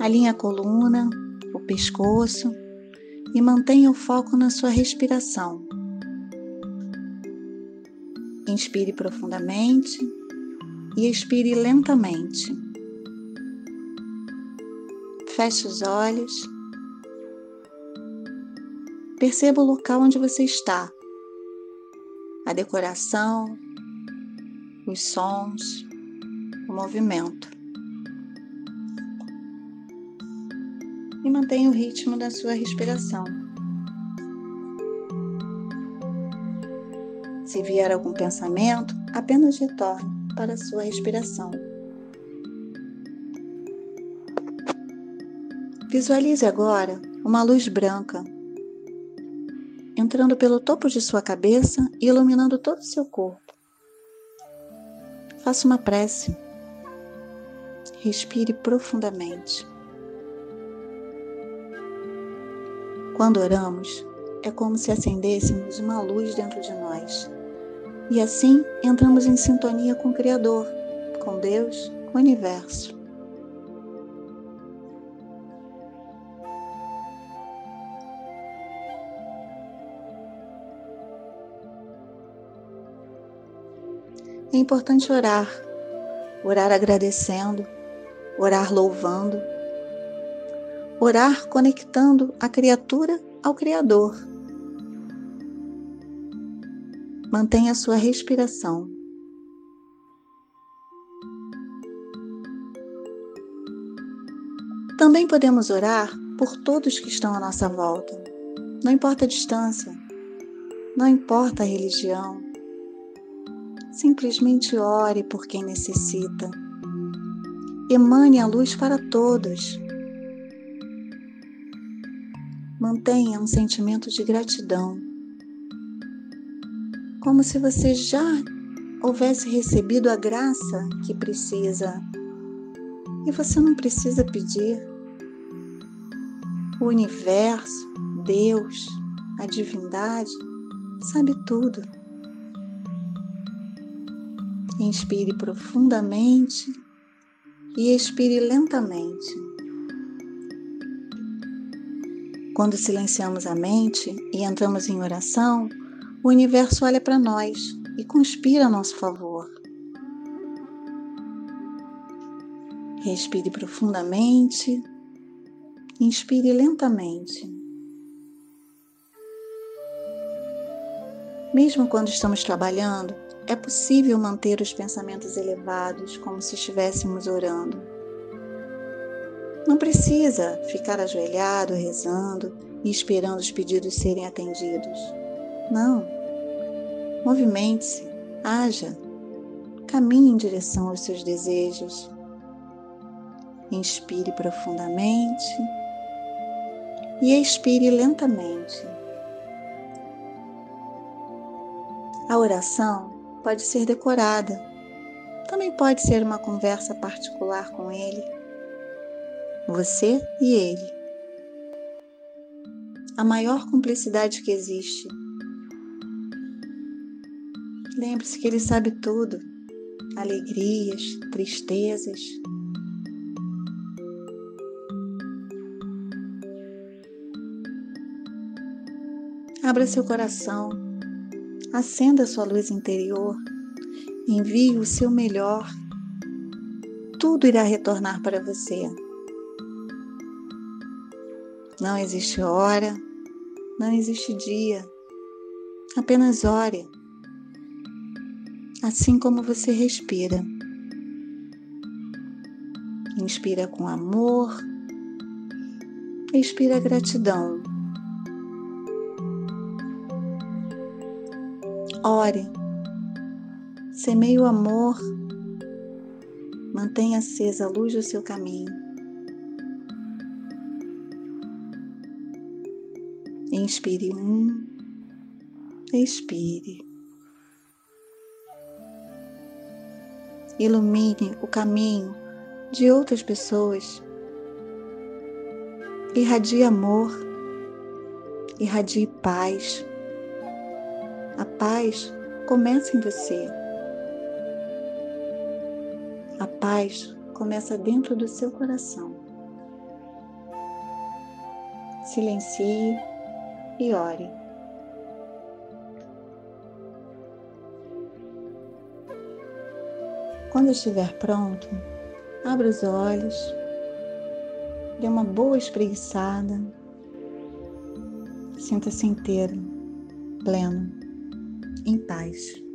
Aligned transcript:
Alinhe 0.00 0.28
a 0.28 0.34
coluna, 0.34 1.10
o 1.52 1.60
pescoço 1.60 2.52
e 3.34 3.42
mantenha 3.42 3.90
o 3.90 3.94
foco 3.94 4.36
na 4.36 4.48
sua 4.48 4.70
respiração. 4.70 5.66
Inspire 8.48 8.92
profundamente 8.92 9.98
e 10.96 11.08
expire 11.08 11.54
lentamente. 11.54 12.56
Feche 15.28 15.66
os 15.66 15.82
olhos. 15.82 16.48
Perceba 19.18 19.60
o 19.60 19.66
local 19.66 20.02
onde 20.02 20.16
você 20.16 20.44
está, 20.44 20.90
a 22.46 22.52
decoração, 22.52 23.58
os 24.86 25.02
sons, 25.02 25.84
o 26.68 26.72
movimento. 26.72 27.57
E 31.28 31.30
mantenha 31.30 31.68
o 31.68 31.72
ritmo 31.72 32.16
da 32.16 32.30
sua 32.30 32.54
respiração. 32.54 33.22
Se 37.44 37.62
vier 37.62 37.92
algum 37.92 38.14
pensamento, 38.14 38.94
apenas 39.12 39.58
retorne 39.58 40.10
para 40.34 40.54
a 40.54 40.56
sua 40.56 40.84
respiração. 40.84 41.50
Visualize 45.90 46.46
agora 46.46 46.98
uma 47.22 47.42
luz 47.42 47.68
branca 47.68 48.24
entrando 49.98 50.34
pelo 50.34 50.58
topo 50.58 50.88
de 50.88 51.02
sua 51.02 51.20
cabeça 51.20 51.86
e 52.00 52.06
iluminando 52.06 52.56
todo 52.56 52.78
o 52.78 52.82
seu 52.82 53.04
corpo. 53.04 53.52
Faça 55.44 55.66
uma 55.66 55.76
prece. 55.76 56.34
Respire 58.00 58.54
profundamente. 58.54 59.66
Quando 63.18 63.40
oramos, 63.40 64.06
é 64.44 64.50
como 64.52 64.78
se 64.78 64.92
acendêssemos 64.92 65.80
uma 65.80 66.00
luz 66.00 66.36
dentro 66.36 66.60
de 66.60 66.72
nós. 66.72 67.28
E 68.12 68.20
assim 68.20 68.64
entramos 68.80 69.26
em 69.26 69.36
sintonia 69.36 69.96
com 69.96 70.10
o 70.10 70.14
Criador, 70.14 70.64
com 71.18 71.40
Deus, 71.40 71.90
com 72.12 72.16
o 72.16 72.20
universo. 72.20 72.96
É 84.52 84.56
importante 84.56 85.10
orar, 85.10 85.48
orar 86.44 86.70
agradecendo, 86.70 87.66
orar 88.38 88.72
louvando, 88.72 89.42
orar 91.00 91.48
conectando 91.48 92.32
a 92.40 92.48
criatura 92.48 93.20
ao 93.42 93.54
Criador. 93.54 94.14
Mantenha 97.30 97.74
sua 97.74 97.96
respiração. 97.96 98.90
Também 104.96 105.26
podemos 105.26 105.70
orar 105.70 106.10
por 106.36 106.56
todos 106.62 106.98
que 106.98 107.08
estão 107.08 107.34
à 107.34 107.40
nossa 107.40 107.68
volta. 107.68 108.12
Não 108.82 108.92
importa 108.92 109.24
a 109.24 109.28
distância, 109.28 109.92
não 110.96 111.06
importa 111.06 111.62
a 111.62 111.66
religião, 111.66 112.48
Simplesmente 113.98 114.76
ore 114.76 115.24
por 115.24 115.44
quem 115.48 115.64
necessita. 115.64 116.48
Emane 117.90 118.38
a 118.38 118.46
luz 118.46 118.76
para 118.76 118.96
todos. 119.10 119.76
Mantenha 122.80 123.40
um 123.40 123.46
sentimento 123.46 124.08
de 124.08 124.22
gratidão, 124.22 125.00
como 127.20 127.42
se 127.42 127.58
você 127.58 127.92
já 127.92 128.22
houvesse 129.02 129.48
recebido 129.48 130.08
a 130.08 130.14
graça 130.14 130.88
que 131.04 131.12
precisa 131.12 132.00
e 133.26 133.32
você 133.32 133.58
não 133.60 133.74
precisa 133.74 134.24
pedir. 134.24 134.80
O 136.80 136.84
universo, 136.84 137.92
Deus, 138.24 138.86
a 139.40 139.46
divindade, 139.46 140.30
sabe 141.12 141.34
tudo. 141.46 141.82
Inspire 144.78 145.36
profundamente 145.36 146.72
e 147.76 147.92
expire 147.92 148.38
lentamente. 148.38 149.47
Quando 152.58 152.76
silenciamos 152.76 153.46
a 153.46 153.54
mente 153.54 154.16
e 154.32 154.42
entramos 154.42 154.88
em 154.88 155.00
oração, 155.00 155.68
o 156.24 156.28
universo 156.28 156.84
olha 156.84 157.00
para 157.00 157.16
nós 157.16 157.56
e 157.96 158.04
conspira 158.04 158.66
a 158.66 158.68
nosso 158.68 158.96
favor. 158.96 159.48
Respire 163.04 163.48
profundamente, 163.48 164.82
inspire 166.00 166.52
lentamente. 166.52 167.48
Mesmo 171.54 171.86
quando 171.86 172.08
estamos 172.08 172.42
trabalhando, 172.42 173.14
é 173.46 173.54
possível 173.54 174.18
manter 174.18 174.60
os 174.60 174.72
pensamentos 174.72 175.36
elevados 175.36 176.16
como 176.16 176.42
se 176.42 176.56
estivéssemos 176.56 177.28
orando. 177.28 177.97
Não 179.68 179.76
precisa 179.76 180.58
ficar 180.70 180.98
ajoelhado, 180.98 181.74
rezando 181.74 182.56
e 182.82 182.90
esperando 182.90 183.38
os 183.38 183.52
pedidos 183.52 183.96
serem 183.96 184.24
atendidos. 184.24 184.98
Não. 185.70 186.06
Movimente-se, 187.22 188.08
haja, 188.42 188.96
caminhe 189.86 190.30
em 190.30 190.38
direção 190.38 190.88
aos 190.88 191.00
seus 191.00 191.22
desejos. 191.22 192.10
Inspire 193.70 194.32
profundamente 194.32 195.44
e 197.20 197.38
expire 197.38 197.90
lentamente. 197.90 198.88
A 202.30 202.38
oração 202.38 203.12
pode 203.44 203.60
ser 203.60 203.84
decorada. 203.84 204.58
Também 205.46 205.70
pode 205.72 206.00
ser 206.00 206.22
uma 206.22 206.38
conversa 206.38 206.94
particular 206.94 207.70
com 207.72 207.92
ele, 207.92 208.37
você 209.68 210.20
e 210.40 210.54
ele. 210.54 210.98
A 213.16 213.22
maior 213.22 213.70
cumplicidade 213.70 214.42
que 214.42 214.50
existe. 214.50 215.06
Lembre-se 217.96 218.38
que 218.38 218.48
ele 218.48 218.60
sabe 218.60 218.90
tudo: 219.00 219.38
alegrias, 220.16 221.02
tristezas. 221.30 222.20
Abra 229.62 229.86
seu 229.86 230.02
coração 230.02 230.88
Acenda 231.70 232.26
sua 232.26 232.44
luz 232.44 232.70
interior, 232.70 233.36
envie 234.26 234.78
o 234.78 234.86
seu 234.86 235.10
melhor. 235.10 235.68
Tudo 237.20 237.46
irá 237.46 237.62
retornar 237.62 238.22
para 238.22 238.42
você. 238.42 238.88
Não 241.80 241.96
existe 241.96 242.42
hora, 242.42 243.00
não 243.78 243.92
existe 243.92 244.34
dia. 244.34 244.84
Apenas 245.96 246.42
ore. 246.42 246.84
Assim 248.82 249.16
como 249.16 249.44
você 249.44 249.70
respira. 249.70 250.44
Inspira 253.22 253.68
com 253.68 253.86
amor, 253.86 254.56
expira 256.34 256.80
gratidão. 256.80 257.62
Ore, 262.04 262.44
semeie 263.92 264.38
o 264.40 264.46
amor, 264.46 264.98
mantenha 266.74 267.18
acesa 267.18 267.66
a 267.66 267.68
luz 267.68 267.92
do 267.92 268.02
seu 268.02 268.20
caminho. 268.20 268.87
Inspire 273.58 274.14
um, 274.14 274.64
expire. 275.92 276.80
Ilumine 280.60 281.36
o 281.42 281.46
caminho 281.48 282.14
de 282.70 282.88
outras 282.88 283.20
pessoas. 283.20 284.00
Irradie 286.14 286.62
amor, 286.62 287.10
irradie 288.60 289.08
paz. 289.08 289.84
A 291.36 291.44
paz 291.44 292.14
começa 292.46 292.96
em 292.96 293.00
você. 293.00 293.48
A 296.38 296.46
paz 296.46 297.12
começa 297.34 297.76
dentro 297.76 298.14
do 298.14 298.28
seu 298.28 298.52
coração. 298.52 299.16
silencie 302.04 302.96
e 303.78 303.94
ore. 303.94 304.28
Quando 310.50 310.70
estiver 310.70 311.12
pronto, 311.18 311.68
abra 312.44 312.68
os 312.68 312.82
olhos, 312.82 313.36
dê 315.00 315.06
uma 315.06 315.24
boa 315.24 315.58
espreguiçada, 315.58 316.60
sinta-se 318.58 319.06
inteiro, 319.06 319.56
pleno, 320.44 320.90
em 321.86 321.98
paz. 321.98 322.67